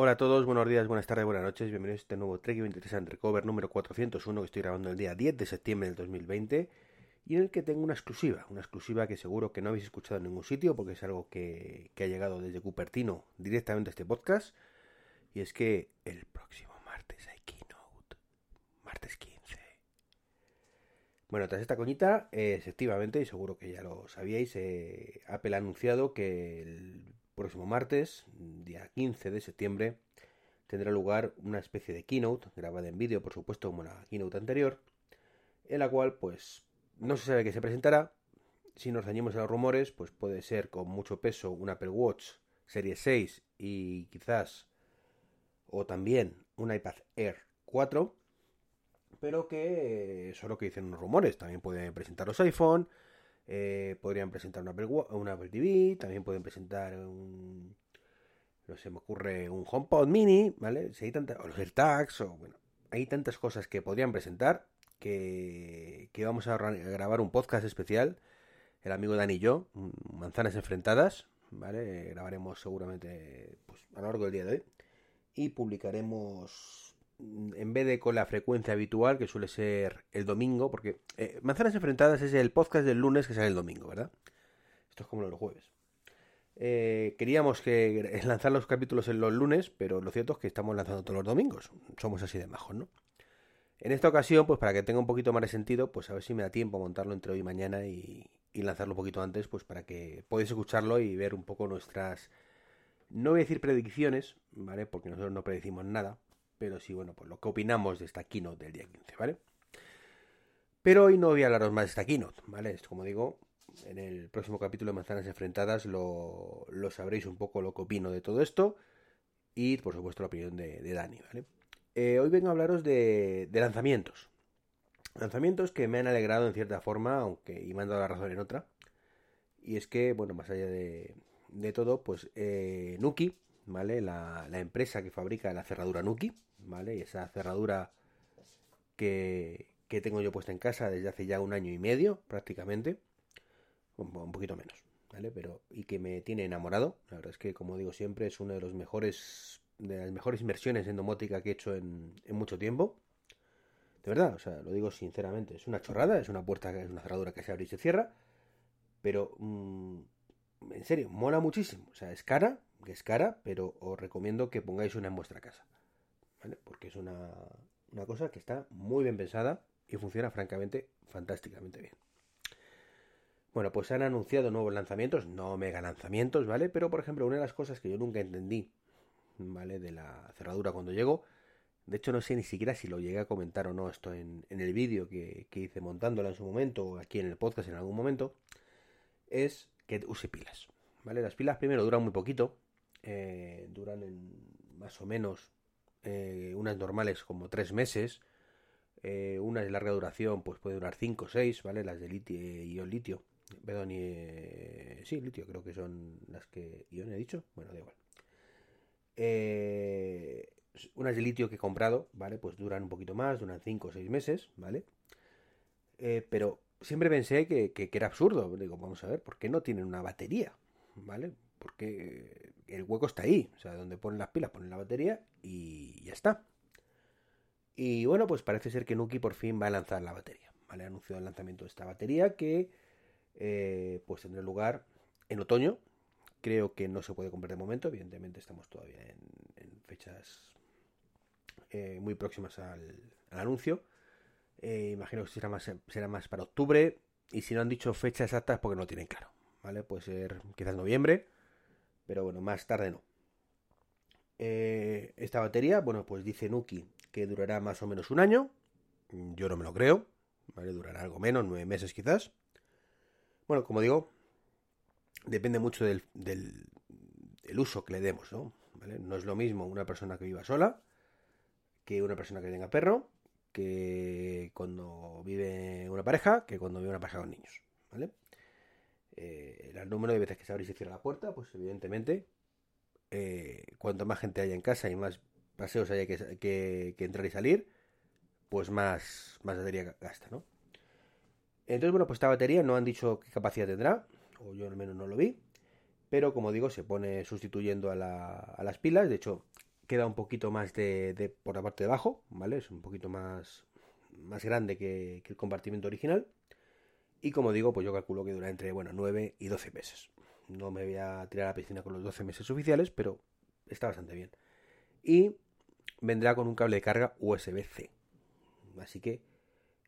[0.00, 2.92] Hola a todos, buenos días, buenas tardes, buenas noches, bienvenidos a este nuevo Trek 23
[2.92, 6.70] Undercover número 401 que estoy grabando el día 10 de septiembre del 2020
[7.26, 10.18] y en el que tengo una exclusiva, una exclusiva que seguro que no habéis escuchado
[10.18, 14.54] en ningún sitio porque es algo que, ha llegado desde Cupertino directamente a este podcast
[15.34, 18.16] y es que el próximo martes hay keynote,
[18.84, 19.58] martes 15.
[21.28, 25.58] Bueno, tras esta coñita, eh, efectivamente, y seguro que ya lo sabíais, eh, Apple ha
[25.58, 29.96] anunciado que el próximo martes, día 15 de septiembre,
[30.66, 34.82] tendrá lugar una especie de keynote, grabada en vídeo, por supuesto, como la keynote anterior,
[35.68, 36.64] en la cual, pues,
[36.98, 38.12] no se sabe qué se presentará.
[38.74, 42.32] Si nos dañemos a los rumores, pues puede ser con mucho peso un Apple Watch
[42.66, 44.66] Serie 6 y quizás,
[45.68, 48.16] o también un iPad Air 4,
[49.20, 51.38] pero que eso es lo que dicen los rumores.
[51.38, 52.88] También pueden presentar los iPhone,
[53.48, 57.74] eh, podrían presentar un Apple, una Apple TV, también pueden presentar un,
[58.66, 60.92] no se me ocurre, un HomePod Mini, ¿vale?
[60.92, 62.56] Si hay tantas, o los AirTags, o bueno,
[62.90, 64.66] hay tantas cosas que podrían presentar
[64.98, 68.20] que, que vamos a grabar un podcast especial,
[68.82, 69.68] el amigo Dani y yo,
[70.12, 72.10] manzanas enfrentadas, ¿vale?
[72.10, 74.62] Grabaremos seguramente pues, a lo largo del día de hoy
[75.34, 76.87] y publicaremos
[77.18, 81.74] en vez de con la frecuencia habitual, que suele ser el domingo, porque eh, Manzanas
[81.74, 84.10] Enfrentadas es el podcast del lunes que sale el domingo, ¿verdad?
[84.90, 85.70] Esto es como los jueves.
[86.56, 90.76] Eh, queríamos que lanzar los capítulos en los lunes, pero lo cierto es que estamos
[90.76, 91.70] lanzando todos los domingos.
[91.96, 92.88] Somos así de majos, ¿no?
[93.80, 96.22] En esta ocasión, pues para que tenga un poquito más de sentido, pues a ver
[96.22, 99.22] si me da tiempo a montarlo entre hoy y mañana y, y lanzarlo un poquito
[99.22, 102.30] antes, pues para que podáis escucharlo y ver un poco nuestras,
[103.08, 104.86] no voy a decir predicciones, ¿vale?
[104.86, 106.18] Porque nosotros no predecimos nada,
[106.58, 109.38] pero sí, bueno, pues lo que opinamos de esta keynote del día 15, ¿vale?
[110.82, 112.70] Pero hoy no voy a hablaros más de esta keynote, ¿vale?
[112.70, 113.38] Es como digo,
[113.86, 118.10] en el próximo capítulo de Manzanas Enfrentadas lo, lo sabréis un poco lo que opino
[118.10, 118.76] de todo esto
[119.54, 121.44] y, por supuesto, la opinión de, de Dani, ¿vale?
[121.94, 124.28] Eh, hoy vengo a hablaros de, de, lanzamientos.
[125.14, 128.30] Lanzamientos que me han alegrado en cierta forma, aunque y me han dado la razón
[128.30, 128.66] en otra.
[129.62, 131.16] Y es que, bueno, más allá de,
[131.48, 133.34] de todo, pues eh, Nuki,
[133.68, 134.00] ¿vale?
[134.00, 136.96] La, la, empresa que fabrica la cerradura Nuki, ¿vale?
[136.96, 137.92] Y esa cerradura
[138.96, 142.98] que, que, tengo yo puesta en casa desde hace ya un año y medio, prácticamente.
[143.96, 145.30] Un, poquito menos, ¿vale?
[145.30, 146.98] Pero, y que me tiene enamorado.
[147.10, 150.40] La verdad es que, como digo siempre, es una de los mejores, de las mejores
[150.40, 152.96] inversiones en domótica que he hecho en, en mucho tiempo.
[154.04, 155.56] De verdad, o sea, lo digo sinceramente.
[155.56, 158.14] Es una chorrada, es una puerta, es una cerradura que se abre y se cierra.
[159.02, 160.00] Pero, mmm,
[160.70, 161.86] en serio, mola muchísimo.
[161.90, 162.60] O sea, es cara,
[162.92, 165.66] es cara, pero os recomiendo que pongáis una en vuestra casa.
[166.64, 167.30] Porque es una,
[167.92, 171.94] una cosa que está muy bien pensada y funciona francamente fantásticamente bien.
[173.54, 176.68] Bueno, pues han anunciado nuevos lanzamientos, no mega lanzamientos, ¿vale?
[176.68, 178.70] Pero por ejemplo, una de las cosas que yo nunca entendí,
[179.38, 179.78] ¿vale?
[179.78, 181.24] De la cerradura cuando llego,
[181.86, 184.44] de hecho no sé ni siquiera si lo llegué a comentar o no esto en,
[184.50, 187.68] en el vídeo que, que, hice montándola en su momento o aquí en el podcast
[187.68, 188.34] en algún momento,
[189.26, 190.68] es que use pilas,
[191.02, 191.22] ¿vale?
[191.22, 192.58] Las pilas primero duran muy poquito,
[193.02, 194.30] eh, duran en
[194.78, 195.52] más o menos
[196.04, 198.20] eh, unas normales como 3 meses,
[199.02, 201.84] eh, una de larga duración pues puede durar 5 o 6, ¿vale?
[201.84, 203.22] Las de litio, ion litio,
[203.64, 207.94] perdón, y, sí, litio creo que son las que ion he dicho, bueno, da igual.
[210.94, 212.38] unas de litio que he comprado, ¿vale?
[212.38, 214.84] Pues duran un poquito más, duran 5 o 6 meses, ¿vale?
[216.30, 218.56] pero siempre pensé que, era absurdo.
[218.56, 220.52] Digo, vamos a ver, ¿por qué no tienen una batería?
[220.96, 221.32] ¿Vale?
[221.58, 223.50] Porque el hueco está ahí.
[223.56, 226.44] O sea, donde ponen las pilas, ponen la batería y ya está.
[227.74, 230.52] Y bueno, pues parece ser que Nuki por fin va a lanzar la batería.
[230.68, 230.84] ¿Vale?
[230.84, 232.70] Ha anunciado el lanzamiento de esta batería que
[233.36, 234.84] eh, pues tendrá lugar
[235.28, 235.78] en otoño.
[236.40, 237.88] Creo que no se puede comprar de momento.
[237.88, 239.18] Evidentemente estamos todavía en,
[239.86, 240.54] fechas
[241.70, 242.94] eh, muy próximas al,
[243.30, 243.82] al anuncio.
[244.60, 247.00] Eh, imagino que será más, será más para octubre.
[247.30, 249.30] Y si no han dicho fecha exacta es porque no tienen claro.
[249.62, 249.82] ¿Vale?
[249.82, 251.28] Puede ser quizás noviembre.
[252.08, 253.02] Pero bueno, más tarde no.
[254.38, 258.50] Eh, esta batería, bueno, pues dice Nuki que durará más o menos un año.
[259.10, 260.06] Yo no me lo creo.
[260.54, 260.72] ¿Vale?
[260.72, 262.32] Durará algo menos, nueve meses quizás.
[263.46, 264.10] Bueno, como digo,
[265.26, 266.64] depende mucho del, del,
[267.42, 268.54] del uso que le demos, ¿no?
[268.74, 268.98] ¿Vale?
[268.98, 270.80] No es lo mismo una persona que viva sola
[271.84, 273.10] que una persona que tenga perro
[273.52, 278.10] que cuando vive una pareja que cuando vive una pareja con niños, ¿vale?
[279.20, 282.26] Eh, el número de veces que se abre y se cierra la puerta, pues evidentemente,
[283.10, 285.20] eh, cuanto más gente haya en casa y más
[285.56, 287.68] paseos haya que, que, que, entrar y salir,
[288.48, 290.44] pues más, más batería gasta, ¿no?
[291.66, 294.06] Entonces, bueno, pues esta batería no han dicho qué capacidad tendrá,
[294.40, 295.38] o yo al menos no lo vi,
[296.10, 299.44] pero como digo, se pone sustituyendo a, la, a las pilas, de hecho,
[299.88, 302.58] queda un poquito más de, por la parte de abajo, ¿vale?
[302.58, 303.64] Es un poquito más,
[304.12, 306.26] más grande que, el compartimiento original.
[307.20, 310.10] Y como digo, pues yo calculo que dura entre, bueno, 9 y 12 meses.
[310.48, 313.18] No me voy a tirar a la piscina con los 12 meses oficiales, pero
[313.68, 314.30] está bastante bien.
[315.02, 315.36] Y
[316.00, 317.90] vendrá con un cable de carga USB-C.
[318.80, 319.20] Así que,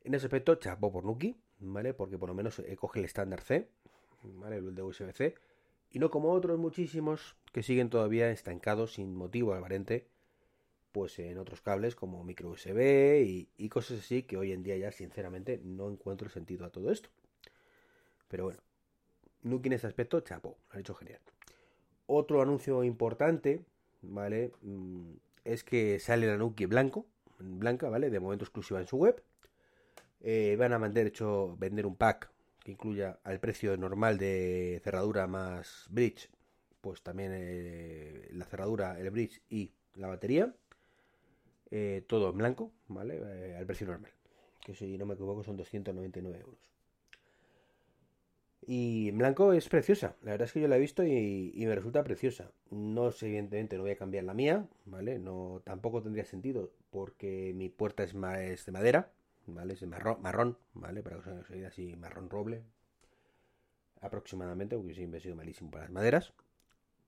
[0.02, 1.94] en ese aspecto, chapo por Nuki, ¿vale?
[1.94, 3.68] Porque por lo menos eh, coge el estándar C,
[4.22, 4.56] ¿vale?
[4.56, 5.34] El de USB-C
[5.90, 10.06] y no como otros muchísimos que siguen todavía estancados sin motivo aparente,
[10.92, 14.92] pues en otros cables como micro USB y, cosas así que hoy en día ya
[14.92, 17.10] sinceramente no encuentro sentido a todo esto.
[18.30, 18.60] Pero bueno,
[19.42, 21.20] Nuki en ese aspecto, chapo, lo ha hecho genial.
[22.06, 23.64] Otro anuncio importante,
[24.02, 24.52] ¿vale?
[24.62, 27.06] Mm, es que sale la Nuki blanco,
[27.38, 28.08] blanca, ¿vale?
[28.08, 29.22] De momento exclusiva en su web.
[30.20, 32.30] Eh, van a mandar hecho vender un pack
[32.62, 36.30] que incluya al precio normal de cerradura más bridge,
[36.80, 40.54] pues también eh, la cerradura, el bridge y la batería.
[41.72, 43.56] Eh, todo en blanco, ¿vale?
[43.56, 44.12] Al precio normal.
[44.60, 46.69] Que si no me equivoco son 299 euros.
[48.66, 50.16] Y en blanco es preciosa.
[50.22, 52.50] La verdad es que yo la he visto y, me resulta preciosa.
[52.70, 55.18] No sé, evidentemente, no voy a cambiar la mía, ¿vale?
[55.18, 59.10] No, tampoco tendría sentido porque mi puerta es, de madera.
[59.46, 59.74] ¿vale?
[59.74, 61.02] Es marrón, marrón, ¿vale?
[61.02, 62.62] Para que os así, marrón roble,
[64.00, 66.32] aproximadamente, porque siempre he sido malísimo para las maderas.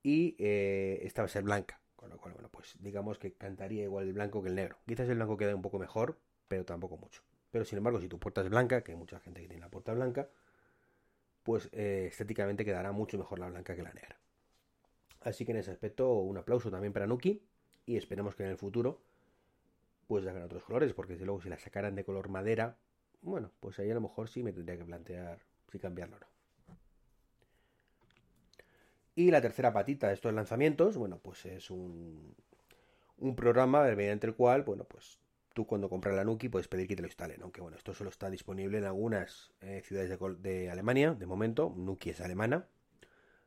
[0.02, 3.84] Y eh, esta va a ser blanca, con lo cual, bueno, pues digamos que cantaría
[3.84, 4.78] igual el blanco que el negro.
[4.87, 6.19] Quizás el blanco quede un poco mejor,
[6.49, 7.22] pero tampoco mucho.
[7.50, 9.70] Pero sin embargo, si tu puerta es blanca, que hay mucha gente que tiene la
[9.70, 10.28] puerta blanca,
[11.42, 14.16] pues eh, estéticamente quedará mucho mejor la blanca que la negra.
[15.20, 17.42] Así que en ese aspecto, un aplauso también para Nuki
[17.86, 19.00] y esperemos que en el futuro
[20.06, 22.76] pues hagan otros colores, porque desde luego si la sacaran de color madera,
[23.22, 25.38] bueno, pues ahí a lo mejor sí me tendría que plantear
[25.70, 26.26] si cambiarlo o no.
[29.14, 32.34] Y la tercera patita de estos lanzamientos, bueno, pues es un,
[33.18, 35.18] un programa mediante el cual, bueno, pues
[35.52, 38.10] tú cuando compras la Nuki puedes pedir que te lo instalen, aunque bueno, esto solo
[38.10, 42.66] está disponible en algunas eh, ciudades de, Alemania, de momento, Nuki es alemana,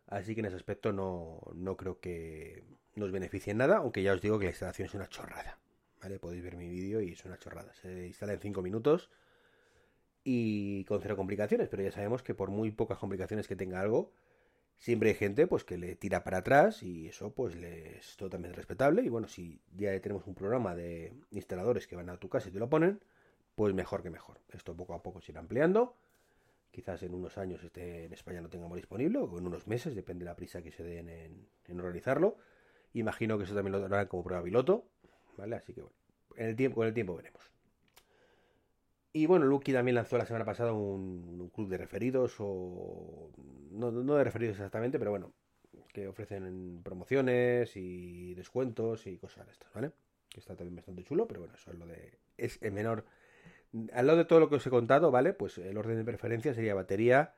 [0.07, 2.63] así que en ese aspecto no, no creo que
[2.95, 5.59] nos beneficie en nada, aunque ya os digo que la instalación es una chorrada.
[6.21, 7.73] Podéis ver mi vídeo y es una chorrada.
[7.73, 9.09] Se instala en 5 minutos
[10.23, 14.11] y con cero complicaciones, pero ya sabemos que por muy pocas complicaciones que tenga algo,
[14.77, 19.01] siempre hay gente pues que le tira para atrás y eso pues es totalmente respetable
[19.03, 22.51] y bueno, si ya tenemos un programa de instaladores que van a tu casa y
[22.51, 22.99] te lo ponen,
[23.55, 24.39] pues mejor que mejor.
[24.51, 25.95] Esto poco a poco se irá ampliando.
[26.71, 30.25] Quizás en unos años este en España no tengamos disponible, o en unos meses, depende
[30.25, 32.37] de la prisa que se den en, en organizarlo.
[32.93, 34.85] Imagino que eso también lo darán como prueba piloto,
[35.37, 35.55] ¿vale?
[35.55, 35.95] Así que bueno,
[36.35, 37.54] en el tiempo, con el tiempo veremos.
[39.15, 43.31] Y bueno, Lucky también lanzó la semana pasada un, club de referidos, o
[43.71, 45.31] no, de referidos exactamente, pero bueno,
[45.93, 49.93] que ofrecen promociones y descuentos y cosas de estas, ¿vale?
[50.27, 52.19] Que está también bastante chulo, pero bueno, eso es lo de.
[52.35, 53.05] Es el menor.
[53.93, 55.31] Al lado de todo lo que os he contado, ¿vale?
[55.31, 57.35] Pues el orden de preferencia sería batería,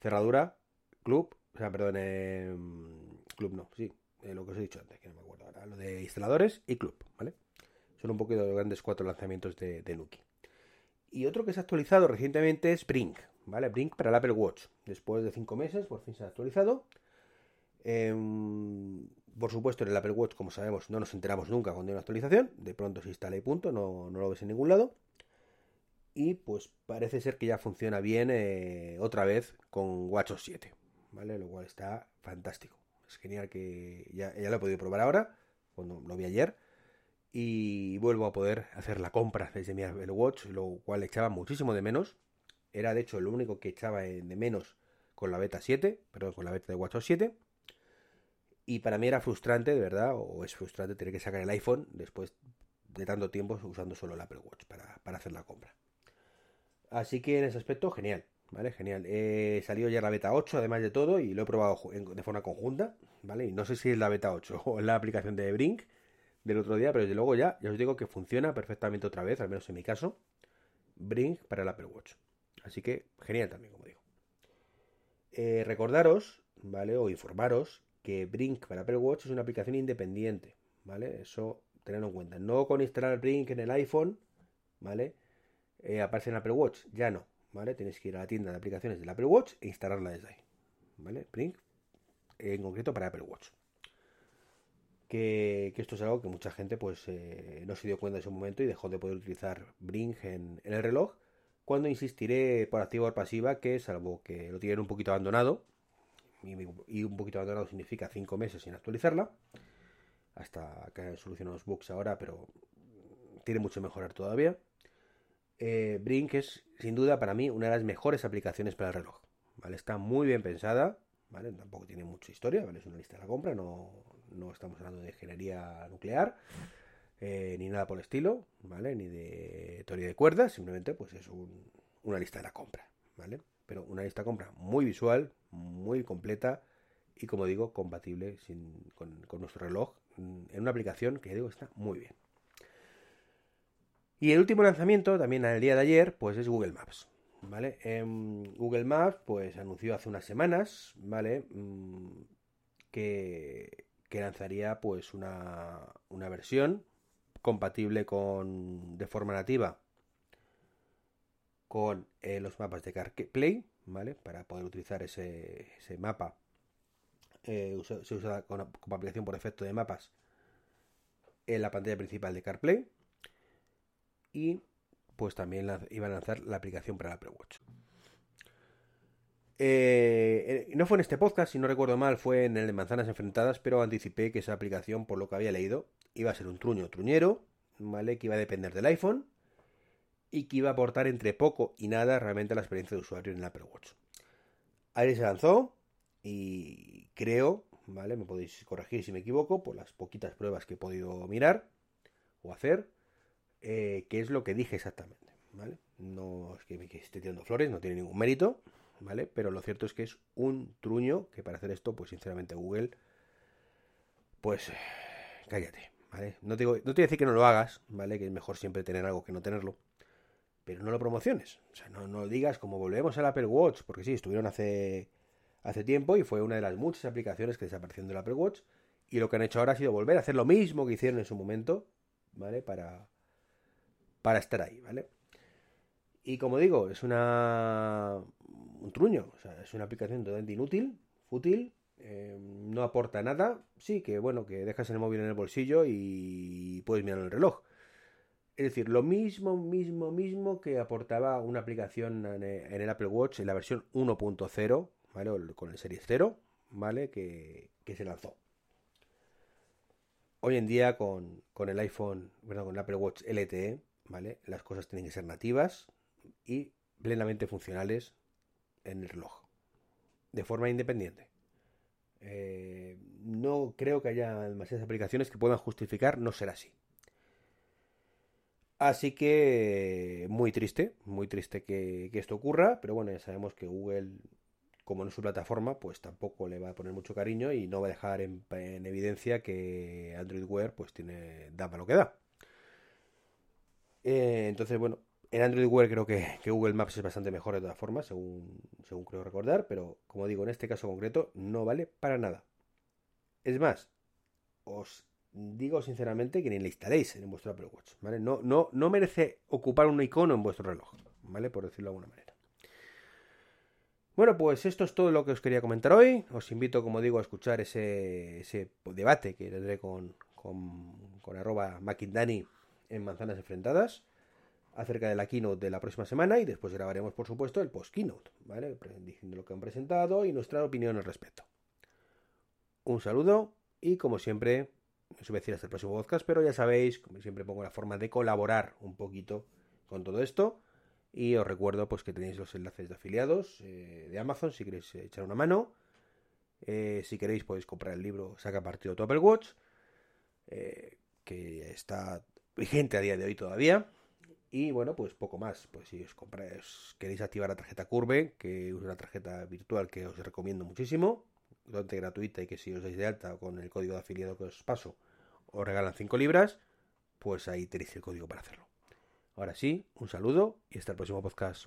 [0.00, 0.56] cerradura,
[1.04, 2.52] club, o sea, perdón, eh,
[3.36, 3.92] club no, sí,
[4.24, 6.62] eh, lo que os he dicho antes, que no me acuerdo ahora, lo de instaladores
[6.66, 7.34] y club, ¿vale?
[8.02, 10.18] Son un poquito de los grandes cuatro lanzamientos de, Nuki.
[11.14, 13.68] Y otro que se ha actualizado recientemente es Brink, ¿vale?
[13.68, 14.64] Brink para el Apple Watch.
[14.84, 16.82] Después de cinco meses, por fin se ha actualizado.
[17.84, 19.06] Em,
[19.38, 22.00] por supuesto, en el Apple Watch, como sabemos, no nos enteramos nunca cuando hay una
[22.00, 22.50] actualización.
[22.56, 24.92] De pronto se instala y punto, no, lo ves en ningún lado.
[26.14, 30.74] Y pues parece ser que ya funciona bien eh, otra vez con WatchOS 7,
[31.12, 31.38] ¿vale?
[31.38, 32.76] Lo cual está fantástico.
[33.06, 35.38] Es genial que ya, ya lo he podido probar ahora,
[35.76, 36.56] cuando lo vi ayer
[37.36, 41.74] y vuelvo a poder hacer la compra desde mi Apple Watch, lo cual echaba muchísimo
[41.74, 42.16] de menos.
[42.72, 44.76] Era de hecho lo único que echaba de menos
[45.16, 47.34] con la beta 7, perdón, con la beta de WatchOS 7.
[48.66, 51.88] Y para mí era frustrante, de verdad, o es frustrante tener que sacar el iPhone
[51.90, 52.36] después
[52.86, 55.74] de tanto tiempo usando solo el Apple Watch para, hacer la compra.
[56.88, 58.70] Así que en ese aspecto, genial, ¿vale?
[58.70, 59.06] Genial.
[59.06, 62.42] He salido ya la beta 8, además de todo, y lo he probado de forma
[62.42, 63.46] conjunta, ¿vale?
[63.46, 65.82] Y no sé si es la beta 8 o la aplicación de Brink,
[66.44, 69.40] del otro día, pero desde luego ya, ya os digo que funciona perfectamente otra vez,
[69.40, 70.18] al menos en mi caso,
[70.96, 72.12] Brink para el Apple Watch.
[72.62, 74.00] Así que genial también, como digo.
[75.32, 76.96] Eh, recordaros, ¿vale?
[76.96, 81.22] O informaros que Brink para Apple Watch es una aplicación independiente, ¿vale?
[81.22, 82.38] Eso tenedlo en cuenta.
[82.38, 84.18] No con instalar Brink en el iPhone,
[84.80, 85.14] ¿vale?
[85.82, 87.74] Eh, aparece en Apple Watch, ya no, ¿vale?
[87.74, 90.36] Tenéis que ir a la tienda de aplicaciones del Apple Watch e instalarla desde ahí,
[90.98, 91.26] ¿vale?
[91.32, 91.56] Brink
[92.38, 93.48] en concreto para Apple Watch
[95.14, 98.30] que, esto es algo que mucha gente pues eh, no se dio cuenta en ese
[98.30, 101.14] momento y dejó de poder utilizar Brink en, el reloj.
[101.64, 105.64] Cuando insistiré por activa o pasiva que salvo que lo tienen un poquito abandonado,
[106.42, 109.30] y, un poquito abandonado significa 5 meses sin actualizarla,
[110.34, 112.48] hasta que han solucionado los bugs ahora, pero
[113.44, 114.58] tiene mucho mejorar todavía.
[115.58, 119.20] Eh, Brink es sin duda para mí una de las mejores aplicaciones para el reloj.
[119.58, 119.76] ¿vale?
[119.76, 120.98] Está muy bien pensada,
[121.30, 121.52] ¿vale?
[121.52, 122.80] tampoco tiene mucha historia, ¿vale?
[122.80, 123.92] es una lista de la compra, no,
[124.34, 126.36] no estamos hablando de ingeniería nuclear.
[127.20, 128.94] Eh, ni nada por el estilo, ¿vale?
[128.94, 131.28] Ni de teoría de cuerdas, simplemente pues es
[132.02, 133.40] una lista de la compra, ¿vale?
[133.66, 136.62] Pero una lista de compra muy visual, muy completa
[137.16, 138.36] y como digo, compatible
[138.94, 142.12] con, nuestro reloj en una aplicación que digo está muy bien.
[144.20, 147.08] Y el último lanzamiento, también al día de ayer, pues es Google Maps.
[147.42, 147.78] ¿Vale?
[148.56, 151.44] Google Maps, pues anunció hace unas semanas, ¿vale?
[151.50, 152.22] Mm,
[152.90, 156.84] que, que lanzaría pues una, una versión
[157.42, 159.78] compatible con de forma nativa
[161.74, 164.14] con eh, los mapas de CarPlay, ¿vale?
[164.14, 165.66] Para poder utilizar ese,
[165.98, 166.36] mapa.
[167.42, 170.12] Eh, se usa como, aplicación por efecto de mapas
[171.48, 172.88] en la pantalla principal de CarPlay.
[174.32, 174.62] Y
[175.16, 177.58] pues también iba a lanzar la aplicación para el Apple Watch.
[179.58, 183.08] Eh, no fue en este podcast, si no recuerdo mal, fue en el de Manzanas
[183.08, 186.58] Enfrentadas, pero anticipé que esa aplicación, por lo que había leído, iba a ser un
[186.58, 187.42] truño truñero,
[187.78, 188.18] ¿vale?
[188.18, 189.26] Que iba a depender del iPhone
[190.30, 193.32] y que iba a aportar entre poco y nada realmente a la experiencia de usuario
[193.32, 193.92] en el Apple Watch.
[194.94, 195.76] Ahí se lanzó
[196.22, 198.16] y creo, ¿vale?
[198.16, 201.68] Me podéis corregir si me equivoco por las poquitas pruebas que he podido mirar
[202.42, 202.88] o hacer,
[203.62, 205.78] eh, que es lo que dije exactamente, ¿vale?
[205.98, 208.60] No es que me esté tirando flores, no tiene ningún mérito,
[209.04, 209.26] ¿vale?
[209.26, 212.90] Pero lo cierto es que es un truño que para hacer esto, pues sinceramente Google,
[214.40, 214.72] pues
[215.48, 215.94] cállate,
[216.42, 218.18] no te, no te voy a decir que no lo hagas, ¿vale?
[218.18, 219.76] Que es mejor siempre tener algo que no tenerlo.
[220.64, 221.60] Pero no lo promociones.
[221.72, 225.10] O sea, no, no digas como volvemos al Apple Watch, porque sí, estuvieron hace,
[225.62, 228.60] hace tiempo y fue una de las muchas aplicaciones que desaparecieron del Apple Watch.
[229.10, 231.18] Y lo que han hecho ahora ha sido volver a hacer lo mismo que hicieron
[231.18, 231.86] en su momento,
[232.32, 232.62] ¿vale?
[232.62, 233.06] Para,
[234.22, 235.10] para estar ahí, ¿vale?
[236.22, 238.22] Y como digo, es una
[238.84, 240.98] un truño, o sea, es una aplicación totalmente inútil,
[241.28, 243.64] fútil, eh, no aporta nada.
[243.76, 247.62] Sí, que bueno, que dejas el móvil en el bolsillo y puedes mirar el reloj.
[248.56, 253.46] Es decir, lo mismo, mismo, mismo que aportaba una aplicación en el Apple Watch en
[253.46, 255.54] la versión 1.0, ¿vale?
[255.54, 256.38] Con el Series 0,
[256.70, 257.10] ¿vale?
[257.10, 258.36] Que, se lanzó.
[260.40, 264.38] Hoy en día con, el iPhone, bueno, con el Apple Watch LTE, ¿vale?
[264.44, 265.88] Las cosas tienen que ser nativas
[266.44, 266.70] y
[267.02, 268.14] plenamente funcionales
[268.84, 269.44] en el reloj.
[270.32, 271.28] De forma independiente.
[272.20, 276.72] Eh, no creo que haya demasiadas aplicaciones que puedan justificar no ser así.
[278.78, 284.10] Así que muy triste, muy triste que, esto ocurra, pero bueno, ya sabemos que Google,
[284.84, 287.80] como no es su plataforma, pues tampoco le va a poner mucho cariño y no
[287.80, 292.18] va a dejar en, evidencia que Android Wear pues tiene, da para lo que da.
[294.02, 294.98] Eh, entonces, bueno,
[295.34, 298.62] en Android Wear creo que, Google Maps es bastante mejor de todas formas, según,
[299.04, 302.44] creo recordar, pero como digo, en este caso concreto no vale para nada.
[303.42, 303.88] Es más,
[304.62, 307.94] os digo sinceramente que ni la instaléis en vuestro Apple Watch.
[308.00, 311.50] No, merece ocupar un icono en vuestro reloj, ¿vale?
[311.50, 312.32] Por decirlo de alguna manera.
[314.14, 316.24] Bueno, pues esto es todo lo que os quería comentar hoy.
[316.30, 321.80] Os invito, como digo, a escuchar ese, debate que tendré con, con, arroba
[322.88, 324.04] en Manzanas Enfrentadas
[324.74, 328.30] acerca de la keynote de la próxima semana y después grabaremos, por supuesto, el post-keynote,
[328.44, 328.78] ¿vale?
[329.00, 331.44] Diciendo lo que han presentado y nuestra opinión al respecto.
[332.84, 334.70] Un saludo y, como siempre,
[335.20, 337.70] os voy a decir hasta el próximo podcast, pero ya sabéis, como siempre pongo la
[337.70, 339.46] forma de colaborar un poquito
[339.86, 340.60] con todo esto.
[341.12, 344.92] Y os recuerdo pues que tenéis los enlaces de afiliados eh, de Amazon si queréis
[344.96, 345.72] echar una mano.
[346.66, 349.50] Eh, si queréis podéis comprar el libro Saca partido Apple Watch,
[350.48, 352.24] eh, que está
[352.56, 353.88] vigente a día de hoy todavía.
[354.54, 355.66] Y bueno, pues poco más.
[355.66, 360.06] Pues si os compráis, queréis activar la tarjeta Curve, que es una tarjeta virtual que
[360.06, 361.24] os recomiendo muchísimo,
[361.64, 364.44] totalmente gratuita y que si os dais de alta con el código de afiliado que
[364.44, 364.94] os paso,
[365.50, 366.60] os regalan 5 libras,
[367.18, 368.64] pues ahí tenéis el código para hacerlo.
[369.34, 371.66] Ahora sí, un saludo y hasta el próximo podcast.